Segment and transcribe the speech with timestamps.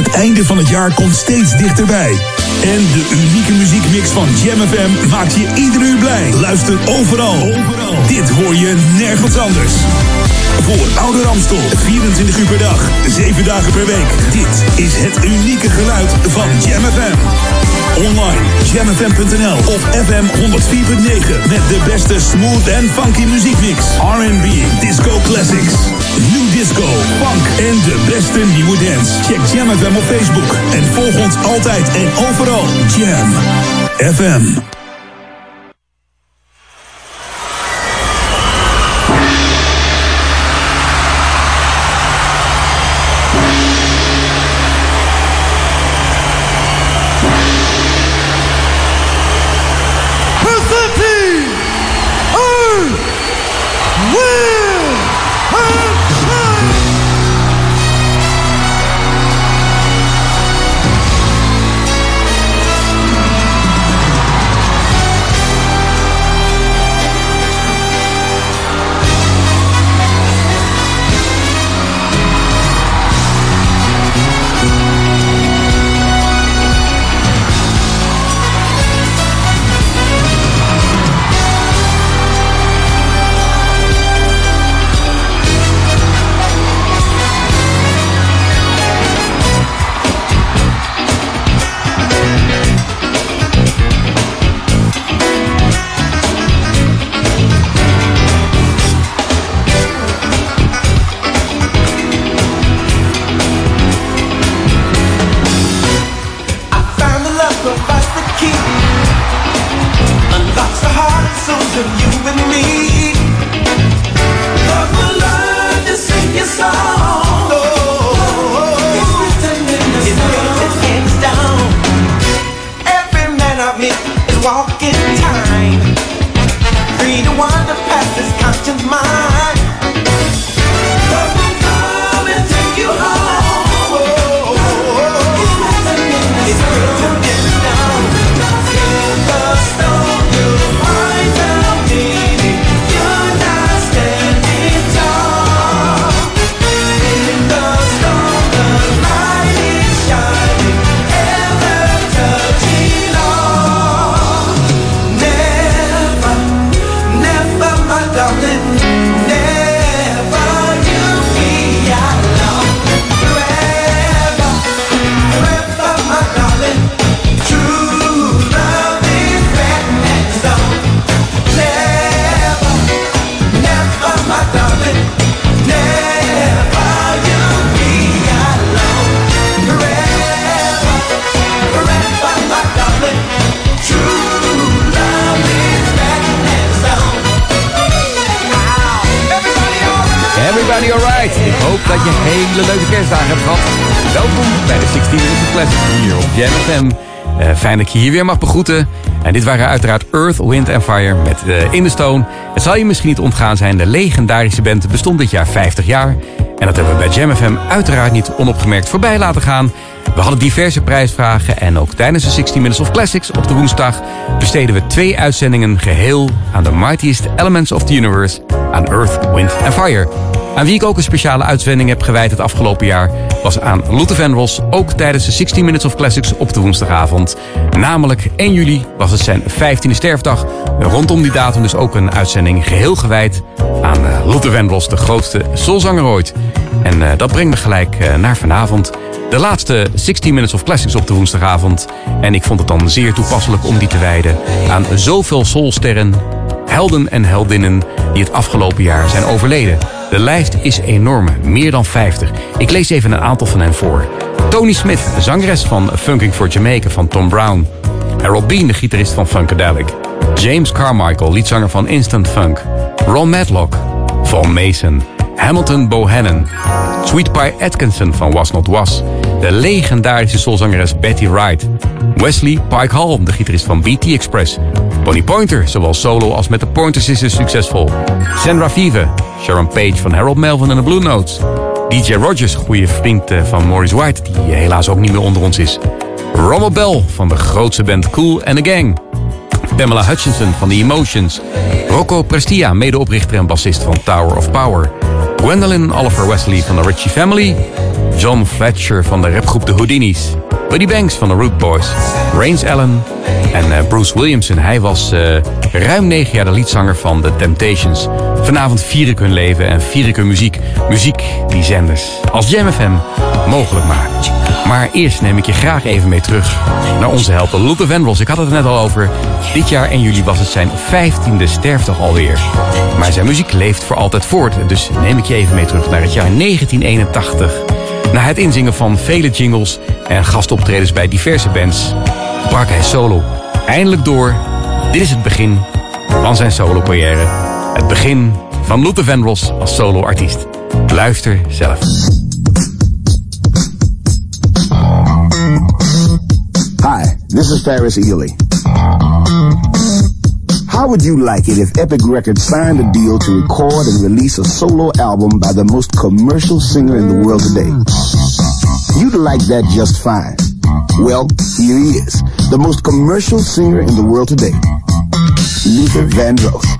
[0.00, 2.10] Het einde van het jaar komt steeds dichterbij.
[2.62, 6.30] En de unieke muziekmix van Jam FM maakt je ieder uur blij.
[6.34, 7.34] Luister overal.
[7.34, 8.06] overal.
[8.06, 9.72] Dit hoor je nergens anders.
[10.62, 14.08] Voor Oude Ramstel, 24 uur per dag, 7 dagen per week.
[14.32, 17.89] Dit is het unieke geluid van Jam FM.
[18.00, 18.40] Online,
[18.72, 23.78] jamfm.nl of FM 104.9 met de beste smooth en funky muziekmix.
[23.98, 24.46] R&B,
[24.80, 25.74] disco classics,
[26.32, 26.86] new disco,
[27.20, 29.22] funk en de beste nieuwe dance.
[29.22, 32.64] Check Jam FM op Facebook en volg ons altijd en overal.
[32.96, 33.32] Jam
[34.14, 34.69] FM.
[111.80, 112.09] of you.
[197.56, 198.88] Fijn dat je hier weer mag begroeten.
[199.22, 202.24] En dit waren uiteraard Earth, Wind Fire met uh, In The Stone.
[202.54, 206.16] Het zal je misschien niet ontgaan zijn, de legendarische band bestond dit jaar 50 jaar.
[206.58, 209.72] En dat hebben we bij Jam FM uiteraard niet onopgemerkt voorbij laten gaan.
[210.14, 214.00] We hadden diverse prijsvragen en ook tijdens de 16 Minutes of Classics op de woensdag
[214.38, 218.40] besteden we twee uitzendingen geheel aan de Mightiest Elements of the Universe
[218.72, 220.08] aan Earth, Wind Fire.
[220.54, 223.10] Aan wie ik ook een speciale uitzending heb gewijd het afgelopen jaar
[223.42, 227.36] was aan Luther Vandross, ook tijdens de 16 Minutes of Classics op de woensdagavond.
[227.78, 230.46] Namelijk 1 juli was het zijn 15e sterfdag.
[230.80, 233.42] Rondom die datum dus ook een uitzending geheel gewijd
[233.82, 236.34] aan uh, Luther Vandross, de grootste soulzanger ooit.
[236.82, 238.90] En uh, dat brengt me gelijk uh, naar vanavond.
[239.30, 241.86] De laatste 16 Minutes of Classics op de woensdagavond.
[242.20, 244.36] En ik vond het dan zeer toepasselijk om die te wijden
[244.70, 246.14] aan zoveel soulsterren,
[246.70, 247.82] helden en heldinnen
[248.12, 249.78] die het afgelopen jaar zijn overleden.
[250.10, 252.30] De lijst is enorm, meer dan 50.
[252.58, 254.08] Ik lees even een aantal van hen voor.
[254.50, 257.66] Tony Smith, de zangeres van Funking for Jamaica van Tom Brown.
[258.22, 259.88] Harold Bean, de gitarist van Funkadelic.
[260.34, 262.62] James Carmichael, liedzanger van Instant Funk.
[263.06, 263.76] Ron Matlock,
[264.22, 265.19] Von Mason.
[265.36, 266.46] Hamilton Bohannon.
[267.04, 269.02] Sweet Pie Atkinson van Was Not Was.
[269.40, 271.68] De legendarische soulzangeres Betty Wright.
[272.14, 274.58] Wesley Pike Hall, de gitarist van BT Express.
[275.04, 277.88] Bonnie Pointer, zowel solo als met de Pointer Sisters succesvol.
[278.36, 279.06] Sandra Vive,
[279.42, 281.40] Sharon Page van Harold Melvin en de Blue Notes.
[281.88, 285.58] DJ Rogers, goede vriend eh, van Maurice White, die helaas ook niet meer onder ons
[285.58, 285.78] is.
[286.34, 288.98] Rommel Bell van de grootste band Cool and the Gang.
[289.76, 291.40] Pamela Hutchinson van The Emotions.
[291.88, 294.90] Rocco Prestia, medeoprichter en bassist van Tower of Power.
[295.42, 297.56] Gwendolyn Oliver Wesley van de Ritchie Family.
[298.16, 300.34] John Fletcher van de rapgroep The Houdini's.
[300.68, 301.92] Buddy Banks van de Root Boys.
[302.38, 303.02] Rains Allen
[303.52, 304.58] en eh, Bruce Williamson.
[304.58, 305.36] Hij was uh,
[305.72, 308.08] ruim negen jaar de liedzanger van The Temptations.
[308.50, 310.58] Vanavond vier ik hun leven en vier ik hun muziek.
[310.88, 312.90] Muziek die zenders als Jam FM
[313.48, 314.30] mogelijk maakt.
[314.66, 316.56] Maar eerst neem ik je graag even mee terug
[316.98, 318.20] naar onze held Luther Vandross.
[318.20, 319.10] Ik had het er net al over.
[319.54, 322.40] Dit jaar in juli was het zijn vijftiende sterfdag alweer.
[322.98, 324.54] Maar zijn muziek leeft voor altijd voort.
[324.68, 327.52] Dus neem ik je even mee terug naar het jaar 1981.
[328.12, 331.94] Na het inzingen van vele jingles en gastoptredens bij diverse bands...
[332.48, 333.22] brak hij solo
[333.66, 334.34] eindelijk door.
[334.92, 335.58] Dit is het begin
[336.08, 337.49] van zijn solo-carrière.
[337.80, 338.32] Het begin
[338.62, 340.46] van Luther Vandross als solo-artiest.
[340.92, 341.78] Luister zelf.
[346.82, 348.28] Hi, this is Ferris Ely.
[350.66, 354.40] How would you like it if Epic Records signed a deal to record and release
[354.40, 357.70] a solo album by the most commercial singer in the world today?
[359.00, 360.36] You'd like that just fine.
[360.98, 364.54] Well, here he is, the most commercial singer in the world today,
[365.64, 366.79] Luther Vandross.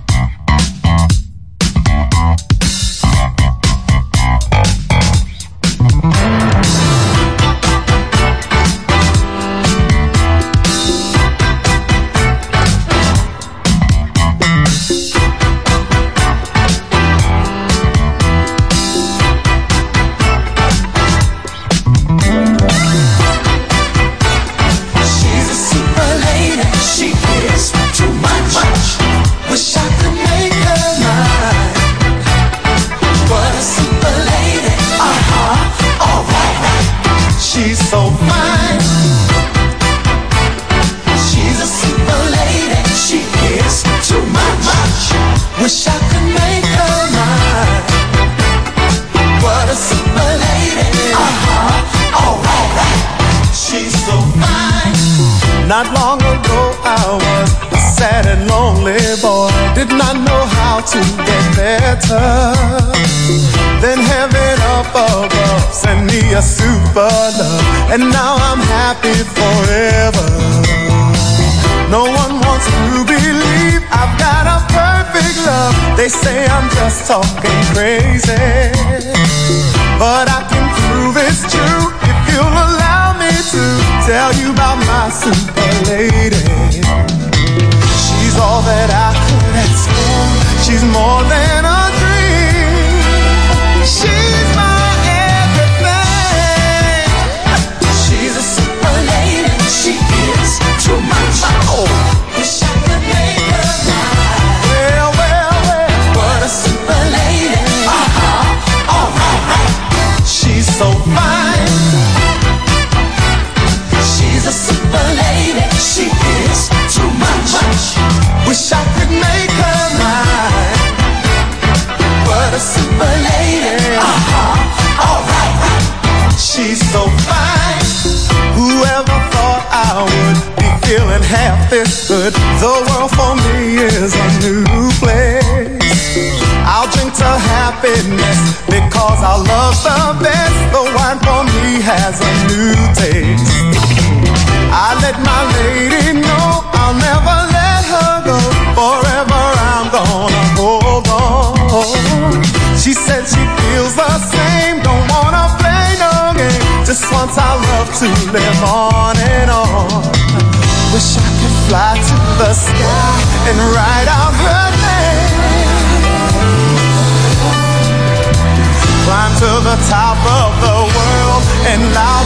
[67.93, 70.27] And now I'm happy forever.
[71.91, 75.75] No one wants to believe I've got a perfect love.
[75.97, 78.71] They say I'm just talking crazy,
[79.99, 83.63] but I can prove it's true if you'll allow me to
[84.07, 87.20] tell you about my super lady.
[88.31, 90.63] She's all that I could ask for.
[90.63, 91.80] She's more than a
[126.51, 127.87] She's so fine.
[128.59, 132.35] Whoever thought I would be feeling half this good?
[132.59, 136.43] The world for me is a new place.
[136.67, 140.59] I'll drink to happiness because I love the best.
[140.75, 143.47] The wine for me has a new taste.
[144.75, 148.39] I let my lady know I'll never let her go.
[148.75, 152.43] Forever I'm gonna hold on.
[152.75, 155.60] She said she feels the same, don't wanna
[156.91, 160.03] Just wants our love to live on and on.
[160.91, 163.15] Wish I could fly to the sky
[163.47, 165.71] and write out her name.
[169.07, 172.20] Climb to the top of the world and loudly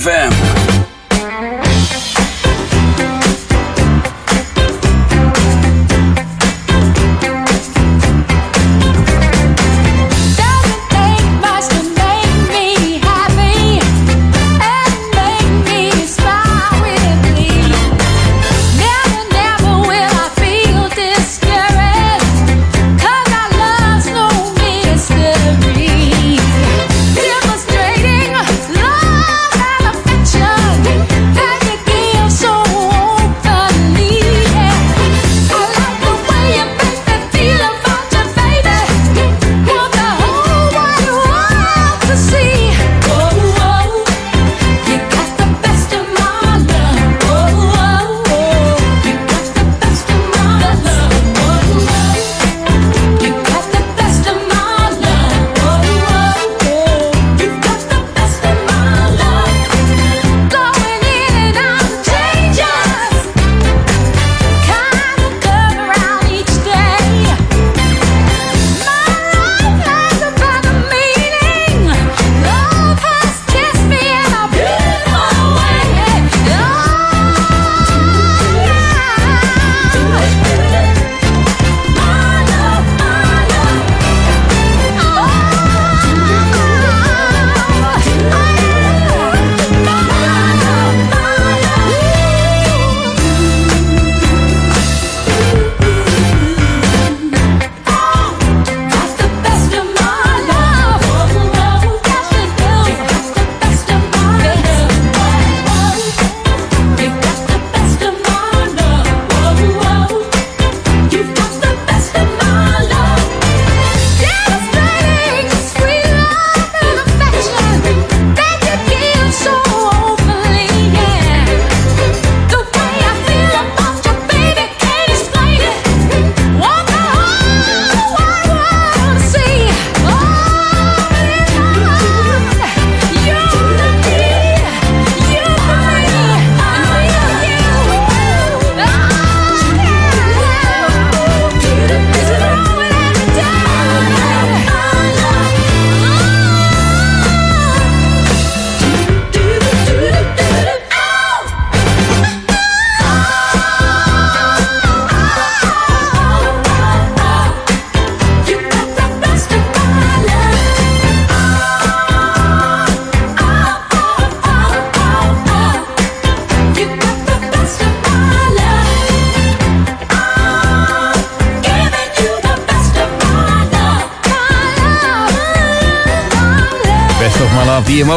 [0.00, 0.31] classics.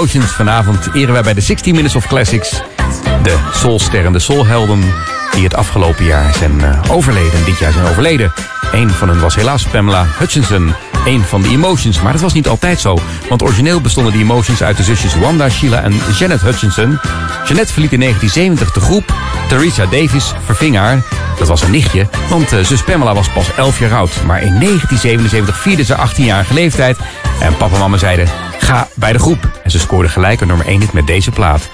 [0.09, 2.61] Vanavond eren wij bij de 16 Minutes of Classics
[3.23, 4.83] de soulsterren, de soulhelden
[5.31, 7.45] die het afgelopen jaar zijn uh, overleden.
[7.45, 8.33] Dit jaar zijn overleden.
[8.71, 10.73] Een van hen was helaas Pamela Hutchinson.
[11.05, 12.97] Een van de Emotions, maar dat was niet altijd zo.
[13.29, 16.99] Want origineel bestonden de Emotions uit de zusjes Wanda, Sheila en Janet Hutchinson.
[17.47, 19.13] Janet verliet in 1970 de groep.
[19.47, 21.03] Theresa Davis verving haar.
[21.37, 24.23] Dat was een nichtje, want uh, zus Pamela was pas 11 jaar oud.
[24.25, 26.97] Maar in 1977 vierde ze 18-jarige leeftijd.
[27.39, 28.27] En papa en mama zeiden,
[28.59, 29.59] ga bij de groep.
[29.63, 31.69] En ze scoorde gelijk een nummer 1 hit met deze plaat.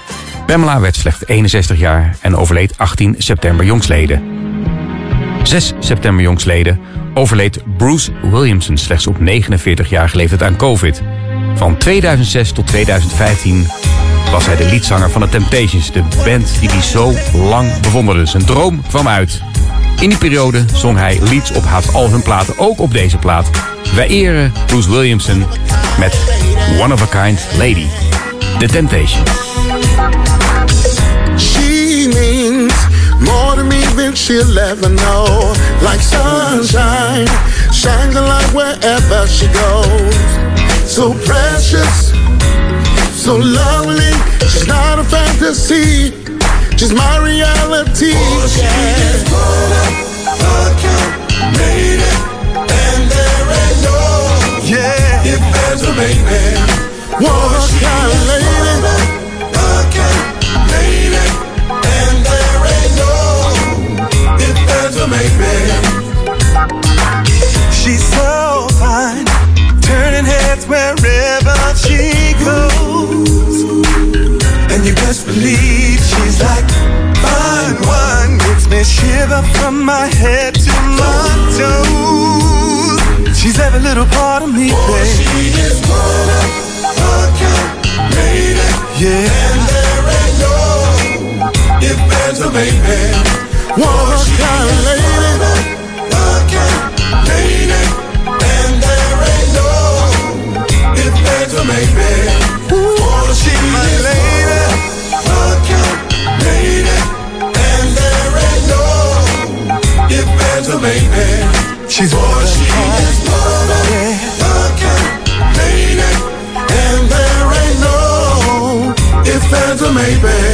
[0.46, 4.22] Pamela werd slechts 61 jaar en overleed 18 september jongsleden.
[5.42, 6.80] 6 september jongsleden
[7.14, 11.02] overleed Bruce Williamson slechts op 49 jaar leeftijd aan COVID.
[11.54, 13.66] Van 2006 tot 2015
[14.30, 18.26] was hij de liedzanger van The Temptations, de band die hij zo lang bewonderde.
[18.26, 19.42] Zijn droom kwam uit.
[20.02, 23.50] In die periode zong hij lieds op haast al hun platen, ook op deze plaat.
[23.94, 25.44] Wij eren Bruce Williamson
[25.98, 26.16] met
[26.80, 27.86] One of a Kind Lady.
[28.58, 29.22] The Temptation.
[31.36, 32.74] She means
[33.18, 35.52] more to me than she'll ever know.
[35.80, 37.28] Like sunshine,
[37.72, 40.14] shines a light wherever she goes.
[40.86, 42.12] So precious,
[43.24, 44.12] so lovely.
[44.38, 46.12] She's not a fantasy,
[46.82, 48.10] she's my reality.
[48.10, 49.14] Oh, she yeah.
[49.14, 52.10] is one of a kind lady.
[54.66, 55.32] Yeah.
[55.32, 56.58] If there's a baby,
[57.22, 58.71] one kind of lady.
[75.12, 76.64] Just believe she's like
[77.20, 78.38] fine wine.
[78.48, 83.36] Makes me shiver from my head to my toes.
[83.36, 84.72] She's every little part of me, babe.
[84.72, 86.48] Oh, she is one of
[86.96, 87.84] a kind,
[88.16, 88.56] lady.
[89.04, 89.28] Yeah.
[89.52, 90.56] And there ain't no
[91.84, 93.12] if there's a baby.
[93.76, 95.12] One oh, she kind of lady.
[95.12, 98.11] One of a kind, lady.
[110.92, 111.88] baby.
[111.88, 112.64] She's what she
[113.08, 113.70] is, a
[115.58, 116.12] lady.
[116.80, 118.94] And there ain't no
[119.24, 120.51] if and a maybe.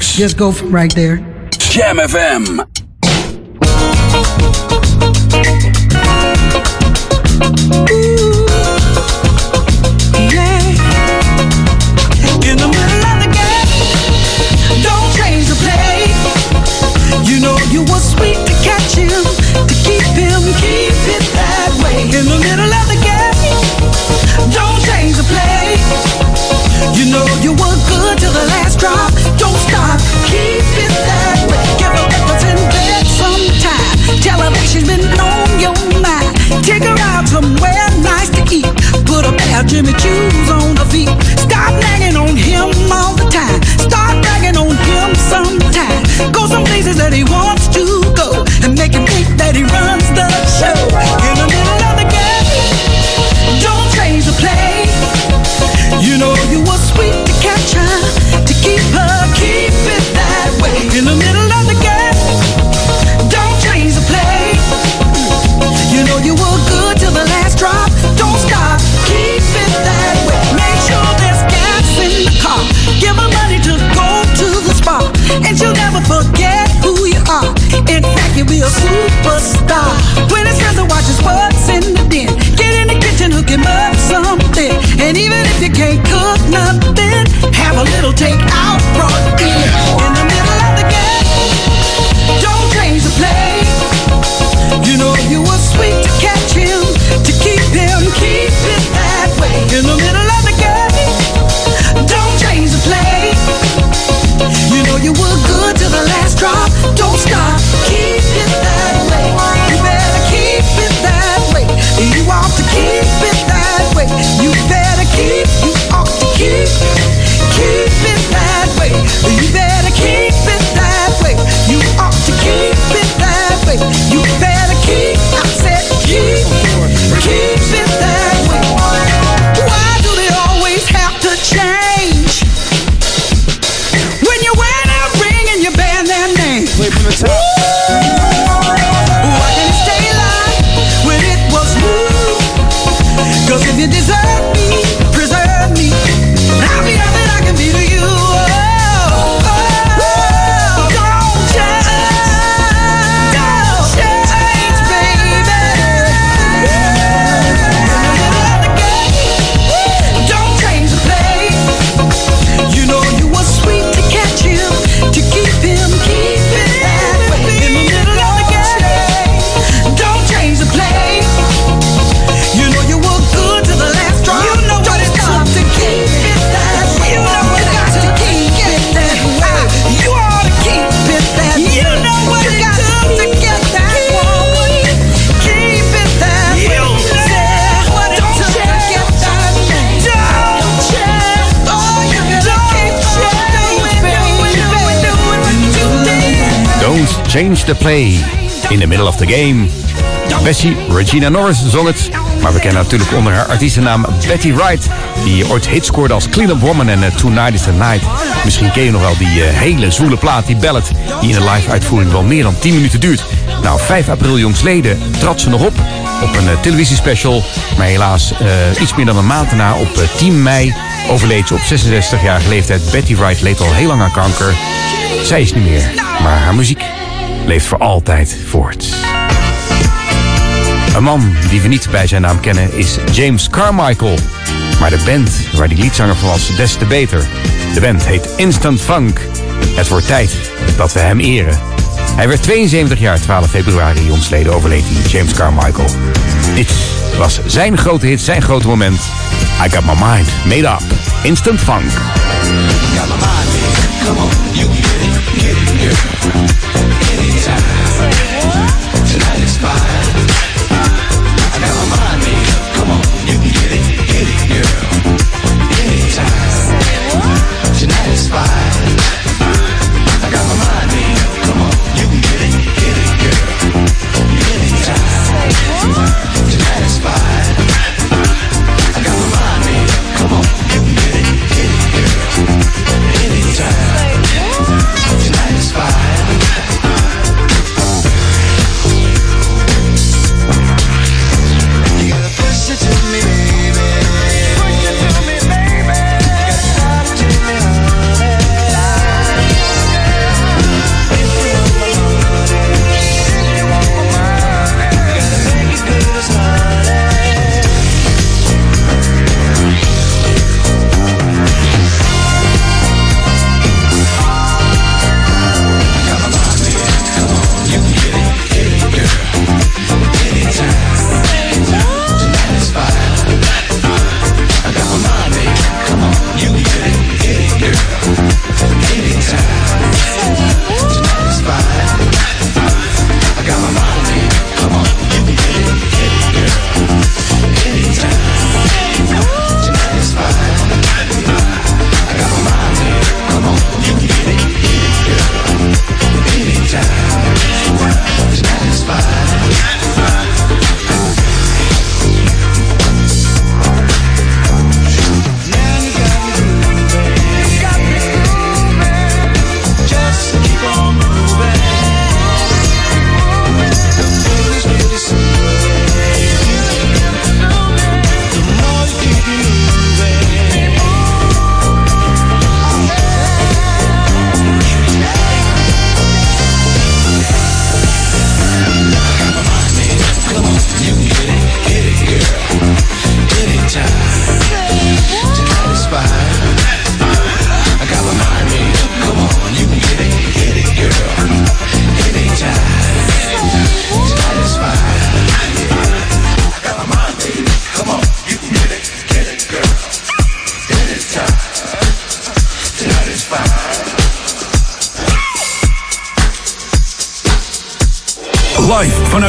[0.00, 1.16] Just go from right there.
[1.50, 2.89] Jam FM.
[39.70, 41.08] Jimmy Choo's on the feet.
[41.38, 43.62] Stop nagging on him all the time.
[43.78, 46.32] Start nagging on him sometime.
[46.32, 47.59] Go some places that he won't
[78.62, 79.89] a superstar.
[197.30, 198.18] Change the Play.
[198.70, 199.68] In the middle of the game.
[200.42, 202.10] Bessie Regina Norris zong het.
[202.42, 204.88] Maar we kennen natuurlijk onder haar artiestennaam Betty Wright.
[205.24, 208.02] Die ooit hits scoorde als Clean Up Woman en uh, Tonight is the Night.
[208.44, 210.90] Misschien ken je nog wel die uh, hele zwoele plaat, die ballad.
[211.20, 213.24] Die in de live uitvoering wel meer dan 10 minuten duurt.
[213.62, 215.74] Nou, 5 april jongsleden trad ze nog op.
[216.22, 217.42] Op een uh, televisiespecial.
[217.76, 218.34] Maar helaas
[218.80, 220.74] iets meer dan een maand daarna op 10 mei
[221.08, 222.90] overleed ze op 66-jarige leeftijd.
[222.92, 224.54] Betty Wright leed al heel lang aan kanker.
[225.22, 225.90] Zij is niet meer,
[226.22, 226.82] maar haar muziek
[227.46, 228.94] leeft voor altijd voort.
[230.96, 234.18] Een man die we niet bij zijn naam kennen is James Carmichael.
[234.80, 237.24] Maar de band waar die liedzanger van was, des te beter.
[237.74, 239.20] De band heet Instant Funk.
[239.74, 240.36] Het wordt tijd
[240.76, 241.58] dat we hem eren.
[242.16, 245.88] Hij werd 72 jaar, 12 februari, jongsleden overleed hij, James Carmichael.
[246.54, 246.72] Dit
[247.18, 249.00] was zijn grote hit, zijn grote moment.
[249.66, 250.82] I got my mind made up.
[251.22, 251.90] Instant Funk.
[252.96, 253.50] Got my mind.
[254.04, 254.79] Come on,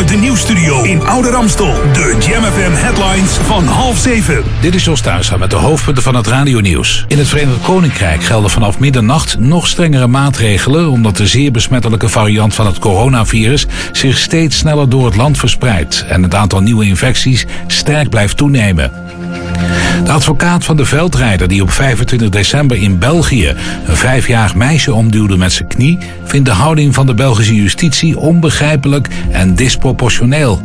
[0.02, 1.74] vanuit de nieuwsstudio in Oude Ramstel.
[1.94, 4.44] De Jam FM headlines van half zeven.
[4.62, 7.06] Dit is Jos Thuistra met de hoofdpunten van het radionieuws.
[7.08, 10.90] In het Verenigd Koninkrijk gelden vanaf middernacht nog strengere maatregelen...
[10.90, 13.66] omdat de zeer besmettelijke variant van het coronavirus...
[13.92, 16.06] zich steeds sneller door het land verspreidt...
[16.08, 18.92] en het aantal nieuwe infecties sterk blijft toenemen.
[20.04, 23.56] De advocaat van de veldrijder die op 25 december in België...
[23.86, 25.98] een vijfjarig meisje omduwde met zijn knie...
[26.32, 30.62] vindt de houding van de Belgische justitie onbegrijpelijk en disproportioneel.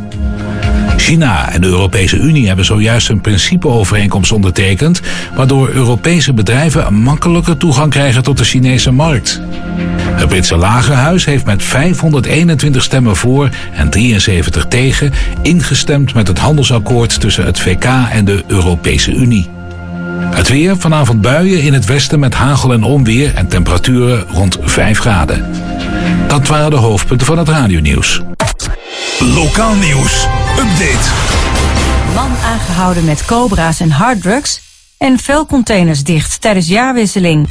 [0.96, 5.00] China en de Europese Unie hebben zojuist een principeovereenkomst ondertekend,
[5.35, 9.40] waardoor Europese bedrijven makkelijker toegang krijgen tot de Chinese markt.
[10.11, 17.20] Het Britse Lagerhuis heeft met 521 stemmen voor en 73 tegen ingestemd met het handelsakkoord
[17.20, 19.55] tussen het VK en de Europese Unie.
[20.30, 24.98] Het weer, vanavond buien in het westen met hagel en onweer en temperaturen rond 5
[24.98, 25.46] graden.
[26.28, 28.20] Dat waren de hoofdpunten van het radionieuws.
[29.18, 30.26] Lokaal nieuws.
[30.58, 31.08] Update.
[32.14, 34.60] Man aangehouden met cobra's en harddrugs
[34.98, 37.48] en vuilcontainers dicht tijdens jaarwisseling.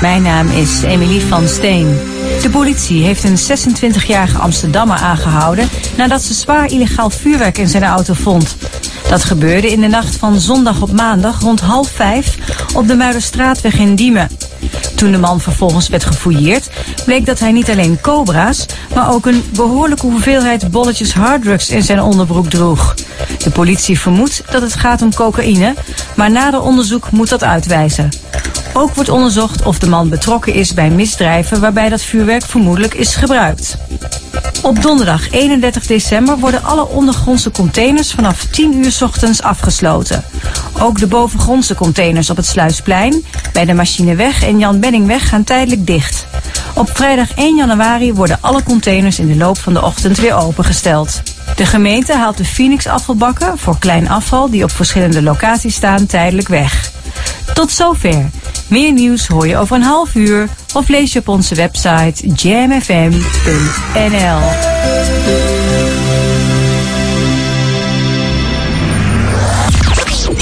[0.00, 1.98] Mijn naam is Emilie van Steen.
[2.42, 8.14] De politie heeft een 26-jarige Amsterdammer aangehouden nadat ze zwaar illegaal vuurwerk in zijn auto
[8.14, 8.56] vond.
[9.08, 12.38] Dat gebeurde in de nacht van zondag op maandag rond half vijf
[12.74, 14.28] op de Muiderstraatweg in Diemen.
[14.94, 16.70] Toen de man vervolgens werd gefouilleerd,
[17.04, 22.00] bleek dat hij niet alleen cobra's, maar ook een behoorlijke hoeveelheid bolletjes harddrugs in zijn
[22.00, 22.94] onderbroek droeg.
[23.38, 25.74] De politie vermoedt dat het gaat om cocaïne,
[26.16, 28.10] maar nader onderzoek moet dat uitwijzen.
[28.74, 33.14] Ook wordt onderzocht of de man betrokken is bij misdrijven waarbij dat vuurwerk vermoedelijk is
[33.14, 33.76] gebruikt.
[34.62, 40.24] Op donderdag 31 december worden alle ondergrondse containers vanaf 10 uur ochtends afgesloten.
[40.80, 45.86] Ook de bovengrondse containers op het Sluisplein, bij de Machineweg en Jan Benningweg gaan tijdelijk
[45.86, 46.26] dicht.
[46.74, 51.22] Op vrijdag 1 januari worden alle containers in de loop van de ochtend weer opengesteld.
[51.56, 56.48] De gemeente haalt de Phoenix afvalbakken voor klein afval die op verschillende locaties staan tijdelijk
[56.48, 56.90] weg.
[57.54, 58.30] Tot zover.
[58.68, 63.20] Meer nieuws hoor je over een half uur of lees je op onze website jamfm.nl.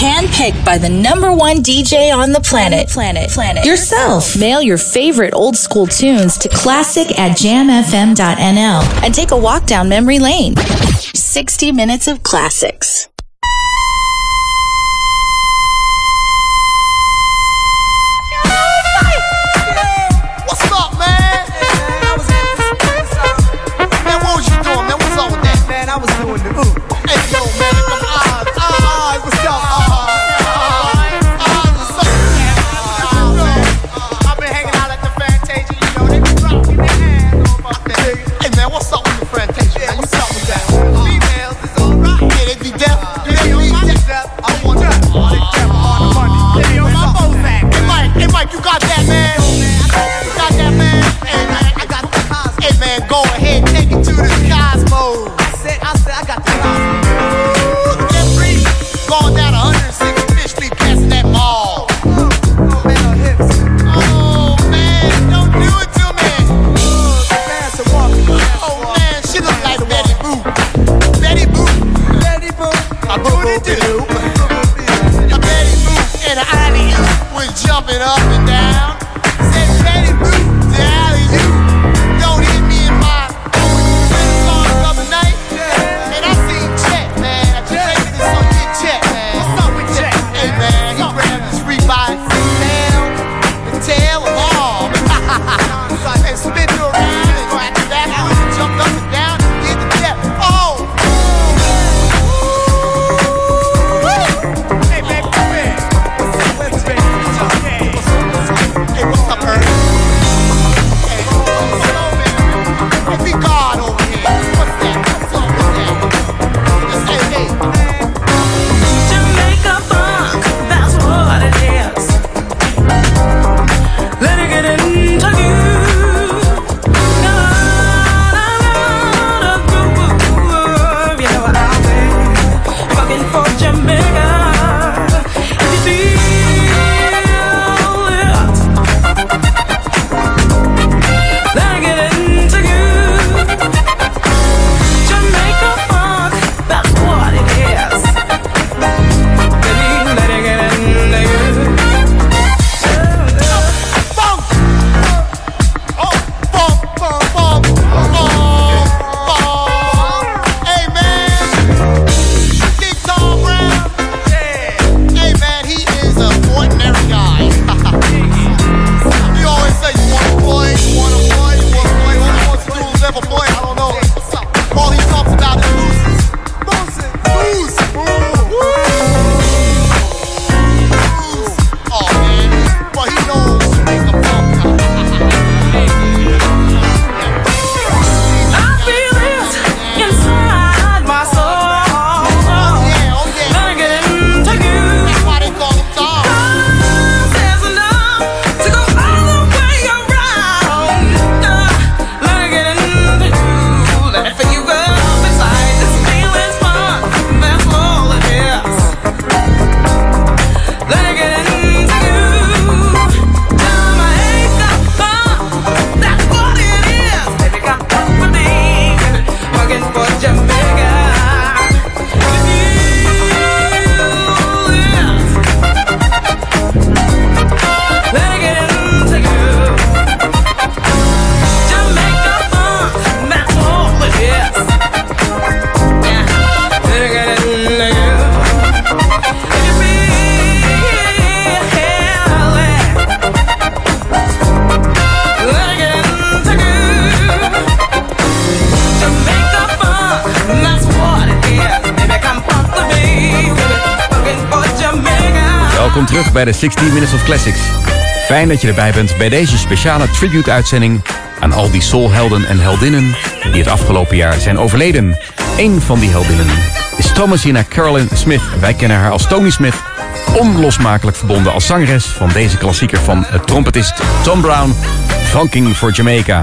[0.00, 2.88] Handpicked by the number one DJ on the planet.
[2.88, 3.28] Planet.
[3.28, 3.66] Planet.
[3.66, 4.34] Yourself.
[4.34, 9.90] Mail your favorite old school tunes to classic at jamfm.nl and take a walk down
[9.90, 10.56] memory lane.
[10.56, 13.09] 60 minutes of classics.
[256.60, 257.60] 16 Minutes of Classics.
[258.26, 261.00] Fijn dat je erbij bent bij deze speciale tribute-uitzending
[261.38, 265.18] aan al die soulhelden en heldinnen die het afgelopen jaar zijn overleden.
[265.56, 266.46] Eén van die heldinnen
[266.96, 268.40] is Thomasina Carolyn Smith.
[268.60, 269.74] Wij kennen haar als Tony Smith,
[270.38, 274.74] onlosmakelijk verbonden als zangeres van deze klassieker van het trompetist Tom Brown,
[275.22, 276.42] Funking for Jamaica.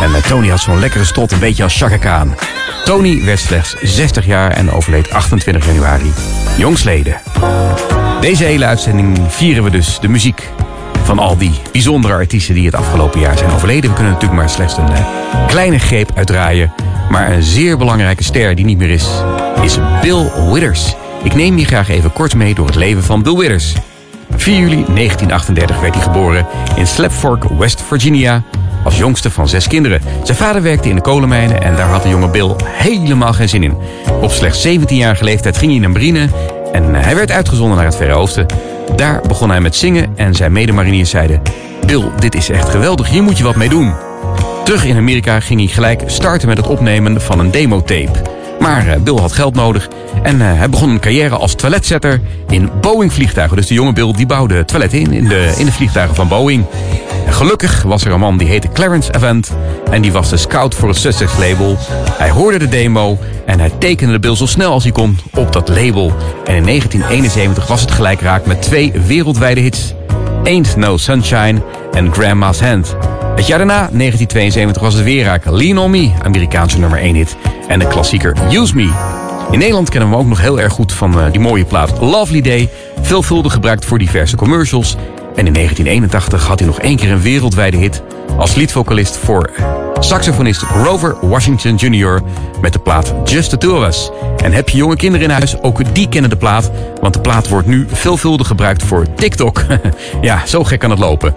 [0.00, 2.36] En eh, Tony had zo'n lekkere stot, een beetje als Chaka Khan.
[2.84, 6.12] Tony werd slechts 60 jaar en overleed 28 januari.
[6.56, 7.20] Jongsleden.
[8.20, 10.50] Deze hele uitzending vieren we dus de muziek
[11.02, 13.90] van al die bijzondere artiesten die het afgelopen jaar zijn overleden.
[13.90, 16.72] We kunnen natuurlijk maar slechts een eh, kleine greep uitdraaien.
[17.10, 19.08] Maar een zeer belangrijke ster die niet meer is,
[19.62, 20.94] is Bill Withers.
[21.22, 23.74] Ik neem je graag even kort mee door het leven van Bill Withers.
[24.36, 28.42] 4 juli 1938 werd hij geboren in Slap Fork, West Virginia.
[28.84, 30.00] Als jongste van zes kinderen.
[30.22, 33.62] Zijn vader werkte in de kolenmijnen en daar had de jonge Bill helemaal geen zin
[33.62, 33.76] in.
[34.20, 36.28] Op slechts 17-jarige leeftijd ging hij naar marine
[36.72, 38.46] en eh, hij werd uitgezonden naar het Verre Oosten.
[38.96, 41.42] Daar begon hij met zingen en zijn medemariniers zeiden...
[41.86, 43.94] Bill, dit is echt geweldig, hier moet je wat mee doen.
[44.64, 48.22] Terug in Amerika ging hij gelijk starten met het opnemen van een demotape.
[48.60, 49.88] Maar eh, Bill had geld nodig
[50.22, 53.56] en eh, hij begon een carrière als toiletzetter in Boeing-vliegtuigen.
[53.56, 56.64] Dus de jonge Bill die bouwde toiletten in, in de, in de vliegtuigen van Boeing.
[57.26, 59.50] En gelukkig was er een man die heette Clarence Event
[59.90, 61.76] en die was de scout voor het Sussex label.
[62.10, 65.52] Hij hoorde de demo en hij tekende de Bill zo snel als hij kon op
[65.52, 66.12] dat label.
[66.44, 69.94] En in 1971 was het gelijk raak met twee wereldwijde hits.
[70.44, 72.96] Ain't No Sunshine en Grandma's Hand.
[73.40, 77.36] Het jaar daarna, 1972, was het weer raak Lean On Me, Amerikaanse nummer 1 hit.
[77.68, 78.92] En de klassieker Use Me.
[79.50, 82.40] In Nederland kennen we ook nog heel erg goed van eh, die mooie plaat Lovely
[82.40, 82.70] Day.
[83.00, 84.96] Veelvuldig gebruikt voor diverse commercials.
[85.34, 88.02] En in 1981 had hij nog één keer een wereldwijde hit
[88.38, 89.50] als liedvocalist voor
[90.00, 92.22] saxofonist Grover Washington Jr.
[92.60, 94.10] met de plaat Just the Two of Us.
[94.42, 97.48] En heb je jonge kinderen in huis, ook die kennen de plaat, want de plaat
[97.48, 99.64] wordt nu veelvuldig gebruikt voor TikTok.
[100.20, 101.34] ja, zo gek kan het lopen.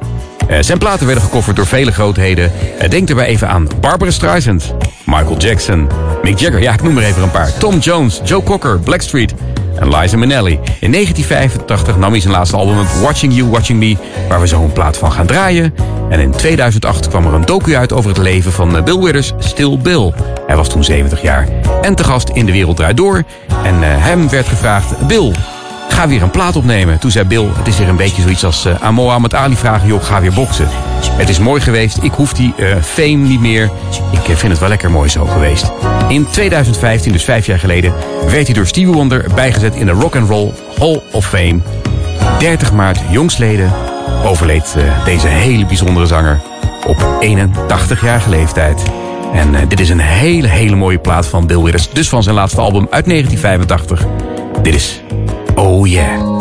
[0.47, 2.51] Eh, zijn platen werden gecoverd door vele grootheden.
[2.79, 4.73] Eh, denk erbij even aan Barbara Streisand,
[5.06, 5.89] Michael Jackson,
[6.23, 7.58] Mick Jagger, ja ik noem er even een paar.
[7.58, 9.34] Tom Jones, Joe Cocker, Blackstreet
[9.79, 10.60] en Liza Minnelli.
[10.79, 14.63] In 1985 nam hij zijn laatste album op Watching You, Watching Me, waar we zo
[14.63, 15.73] een plaat van gaan draaien.
[16.10, 19.34] En in 2008 kwam er een docu uit over het leven van eh, Bill Withers,
[19.38, 20.13] Still Bill.
[20.47, 21.47] Hij was toen 70 jaar
[21.82, 23.23] en te gast in De Wereld Draait Door.
[23.63, 25.32] En hem werd gevraagd, Bill,
[25.93, 26.99] ga weer een plaat opnemen.
[26.99, 29.88] Toen zei Bill, het is weer een beetje zoiets als uh, aan Mohammed Ali vragen,
[29.88, 30.67] joh, ga weer boksen.
[31.11, 33.70] Het is mooi geweest, ik hoef die uh, fame niet meer.
[34.11, 35.72] Ik uh, vind het wel lekker mooi zo geweest.
[36.07, 37.93] In 2015, dus vijf jaar geleden,
[38.30, 41.59] werd hij door Stevie Wonder bijgezet in de Rock and Roll Hall of Fame.
[42.39, 43.74] 30 maart, jongsleden,
[44.26, 46.41] overleed deze hele bijzondere zanger
[46.88, 48.84] op 81-jarige leeftijd.
[49.34, 51.89] En dit is een hele, hele mooie plaat van Bill Withers.
[51.89, 54.05] Dus van zijn laatste album uit 1985.
[54.61, 55.01] Dit is
[55.76, 56.32] Oh Yeah.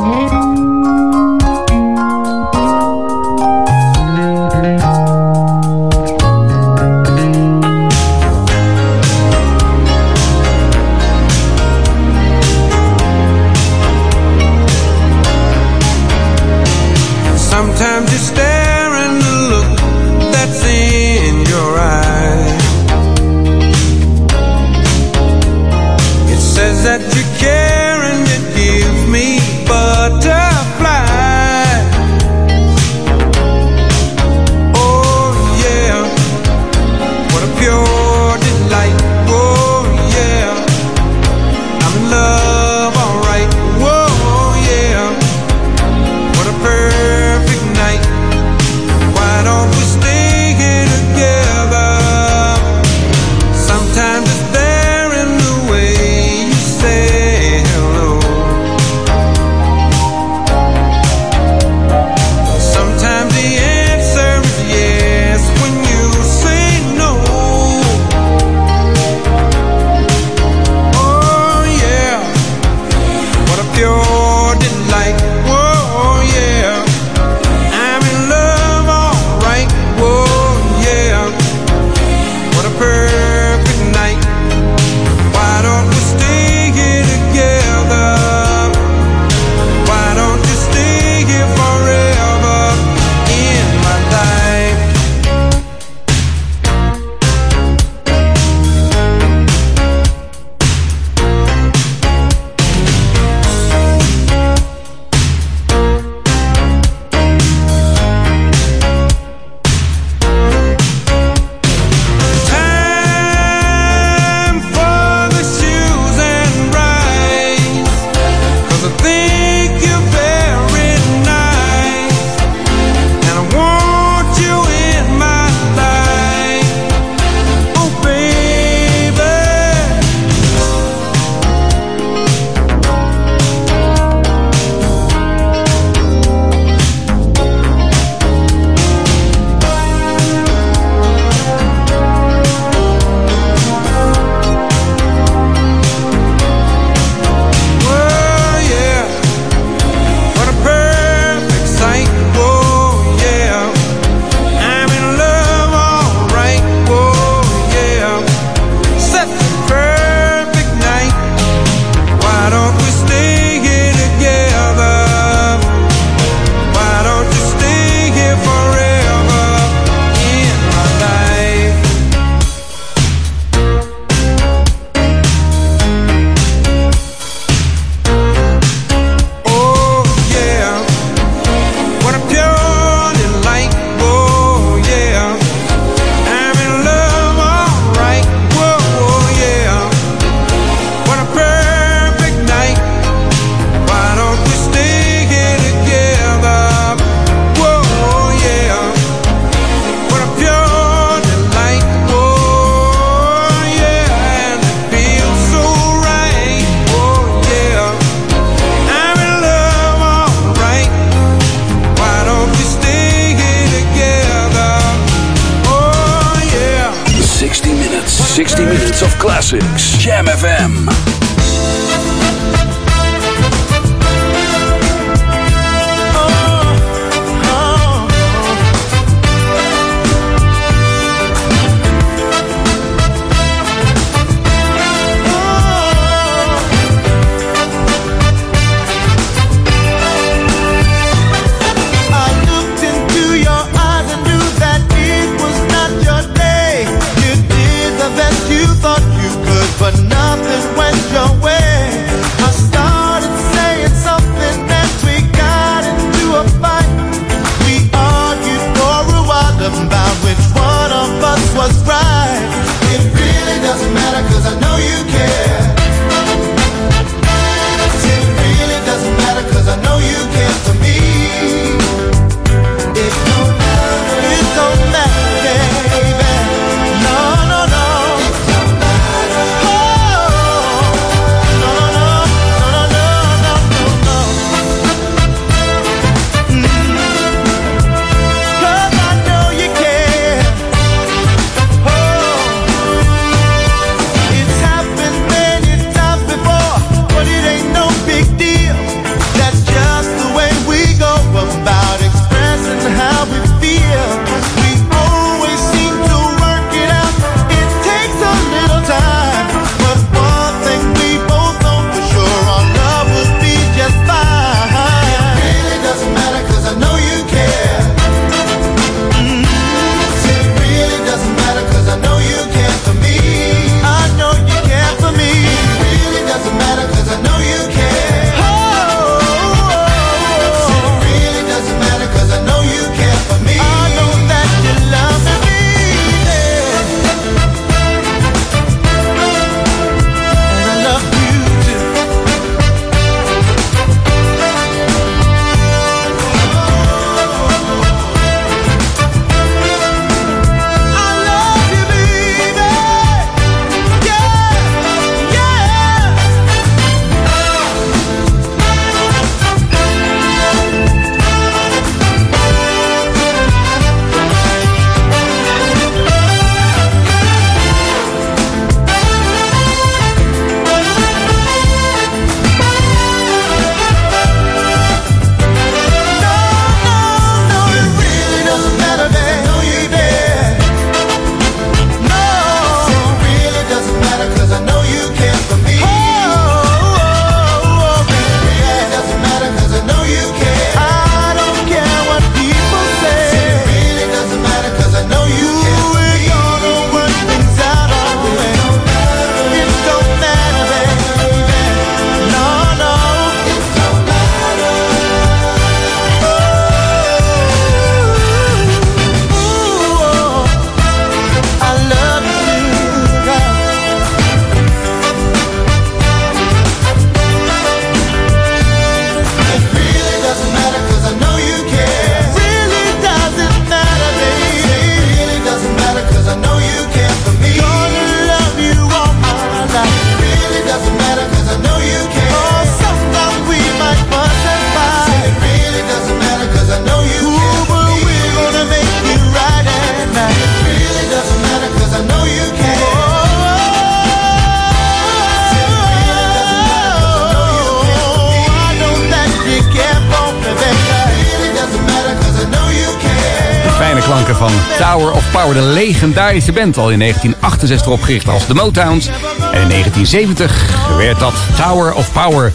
[456.62, 459.06] al in 1968 opgericht als The Motowns.
[459.06, 462.52] En in 1970 werd dat Tower of Power.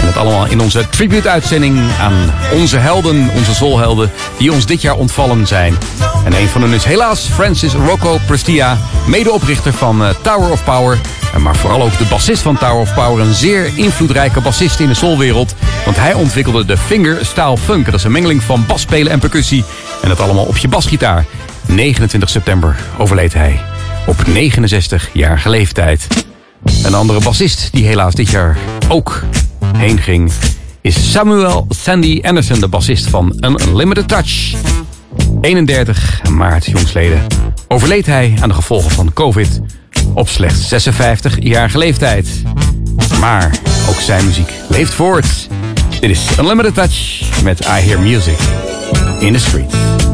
[0.00, 4.96] En dat allemaal in onze tribute-uitzending aan onze helden, onze Zolhelden, die ons dit jaar
[4.96, 5.78] ontvallen zijn.
[6.24, 10.98] En een van hen is helaas Francis Rocco Prestia, medeoprichter van eh, Tower of Power.
[11.38, 14.94] Maar vooral ook de bassist van Tower of Power, een zeer invloedrijke bassist in de
[14.94, 15.54] soulwereld.
[15.84, 17.84] Want hij ontwikkelde de fingerstyle funk.
[17.84, 19.64] Dat is een mengeling van basspelen en percussie.
[20.02, 21.26] En dat allemaal op je basgitaar.
[21.66, 23.60] 29 september overleed hij
[24.06, 26.06] op 69-jarige leeftijd.
[26.82, 28.58] Een andere bassist die helaas dit jaar
[28.88, 29.22] ook
[29.76, 30.32] heen ging...
[30.80, 34.54] is Samuel Sandy Anderson, de bassist van Unlimited Touch.
[35.40, 37.26] 31 maart jongsleden
[37.68, 39.60] overleed hij aan de gevolgen van COVID...
[40.14, 42.42] op slechts 56-jarige leeftijd.
[43.20, 43.50] Maar
[43.88, 45.48] ook zijn muziek leeft voort.
[46.00, 48.38] Dit is Unlimited Touch met I Hear Music
[49.18, 50.09] in the Streets.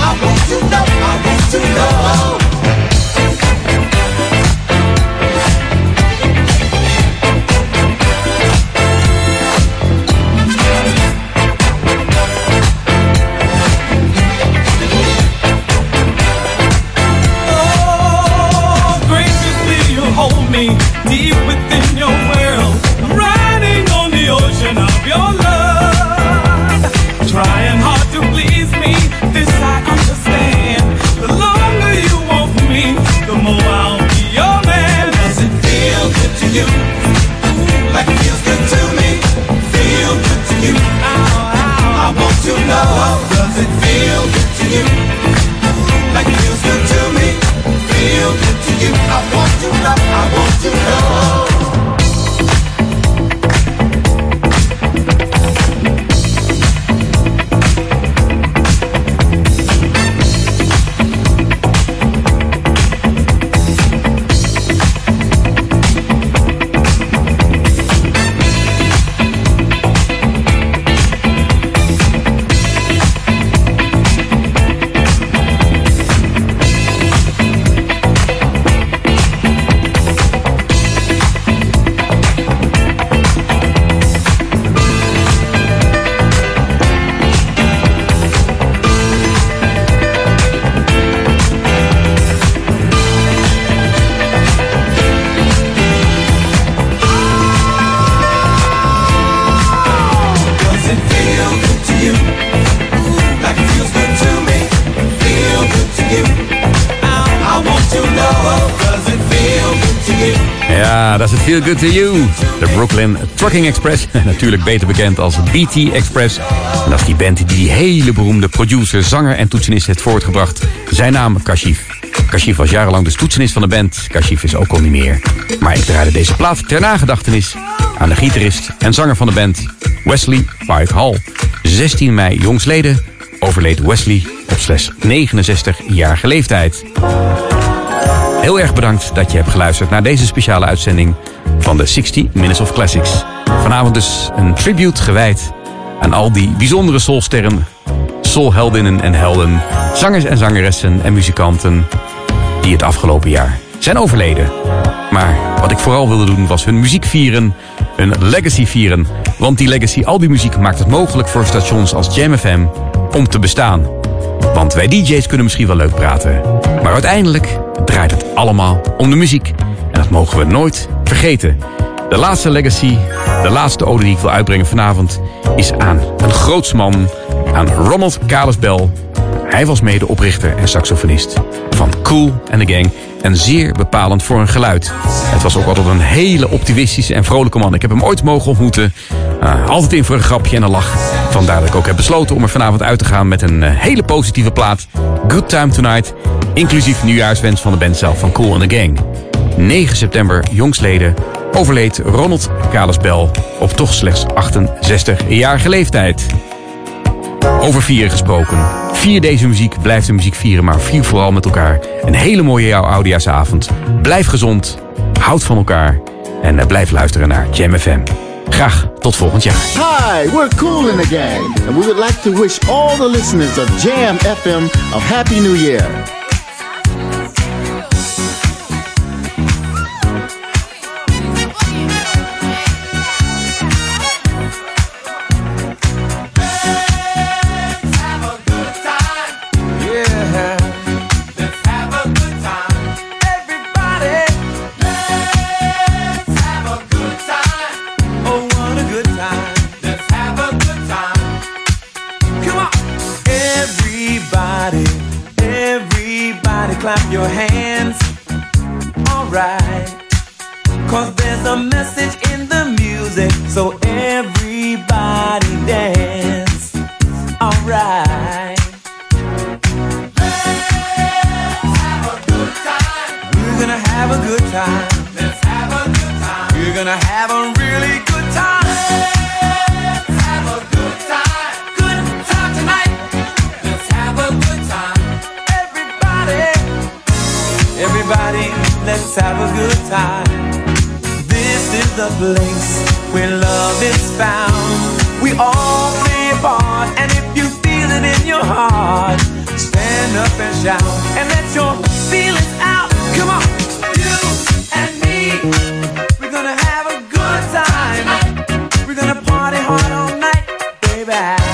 [0.00, 0.84] I want to know.
[0.86, 1.27] I want
[111.18, 112.26] dat is het Feel Good To You.
[112.60, 114.06] De Brooklyn Trucking Express.
[114.24, 116.38] Natuurlijk beter bekend als BT Express.
[116.84, 120.66] En dat is die band die die hele beroemde producer, zanger en toetsenist heeft voortgebracht.
[120.90, 121.86] Zijn naam Kashif.
[122.30, 124.06] Kashif was jarenlang de toetsenist van de band.
[124.08, 125.20] Kashif is ook al niet meer.
[125.60, 127.54] Maar ik draaide deze plaat ter nagedachtenis
[127.98, 129.66] aan de gitarist en zanger van de band,
[130.04, 131.16] Wesley Pike Hall.
[131.62, 133.04] 16 mei jongsleden
[133.40, 136.84] overleed Wesley op slechts 69-jarige leeftijd.
[138.40, 141.14] Heel erg bedankt dat je hebt geluisterd naar deze speciale uitzending
[141.58, 143.24] van de 60 Minutes of Classics.
[143.62, 145.52] Vanavond dus een tribute gewijd
[146.00, 147.66] aan al die bijzondere soulsterren,
[148.20, 149.62] soulheldinnen en helden,
[149.94, 151.86] zangers en zangeressen en muzikanten
[152.62, 154.50] die het afgelopen jaar zijn overleden.
[155.10, 157.54] Maar wat ik vooral wilde doen was hun muziek vieren,
[157.96, 159.06] hun legacy vieren.
[159.38, 162.64] Want die legacy, al die muziek maakt het mogelijk voor stations als Jam FM
[163.12, 163.86] om te bestaan.
[164.58, 166.42] Want wij DJ's kunnen misschien wel leuk praten.
[166.82, 169.52] Maar uiteindelijk draait het allemaal om de muziek.
[169.92, 171.58] En dat mogen we nooit vergeten.
[172.08, 172.96] De laatste legacy,
[173.42, 175.20] de laatste ode die ik wil uitbrengen vanavond...
[175.56, 177.08] is aan een grootsman,
[177.54, 178.90] aan Ronald Kalesbel.
[179.44, 181.40] Hij was medeoprichter en saxofonist
[181.70, 182.90] van Cool and the Gang.
[183.22, 184.92] En zeer bepalend voor een geluid.
[185.06, 187.74] Het was ook altijd een hele optimistische en vrolijke man.
[187.74, 188.94] Ik heb hem ooit mogen ontmoeten.
[189.42, 190.96] Uh, altijd in voor een grapje en een lach.
[191.30, 193.70] Vandaar dat ik ook heb besloten om er vanavond uit te gaan met een uh,
[193.72, 194.86] hele positieve plaat.
[195.28, 196.14] Good Time Tonight.
[196.54, 198.98] Inclusief nieuwjaarswens van de band zelf van Cool and the Gang.
[199.56, 201.14] 9 september, jongsleden,
[201.52, 206.26] overleed Ronald Kalesbel op toch slechts 68-jarige leeftijd.
[207.60, 208.58] Over vieren gesproken.
[208.92, 211.80] Vier deze muziek, blijf de muziek vieren, maar vier vooral met elkaar.
[212.02, 213.68] Een hele mooie jouw Oudejaarsavond.
[214.02, 214.78] Blijf gezond,
[215.20, 216.00] houd van elkaar
[216.42, 218.00] en uh, blijf luisteren naar Jam FM.
[218.48, 219.56] Graag tot volgend jaar.
[219.74, 223.58] Hi, we're Cool in the Gang, and we would like to wish all the listeners
[223.58, 224.62] of Jam FM
[224.94, 226.17] a Happy New Year.
[311.18, 311.47] back.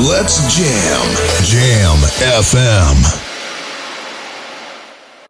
[0.00, 1.44] Let's jam.
[1.44, 1.98] Jam
[2.40, 3.19] FM.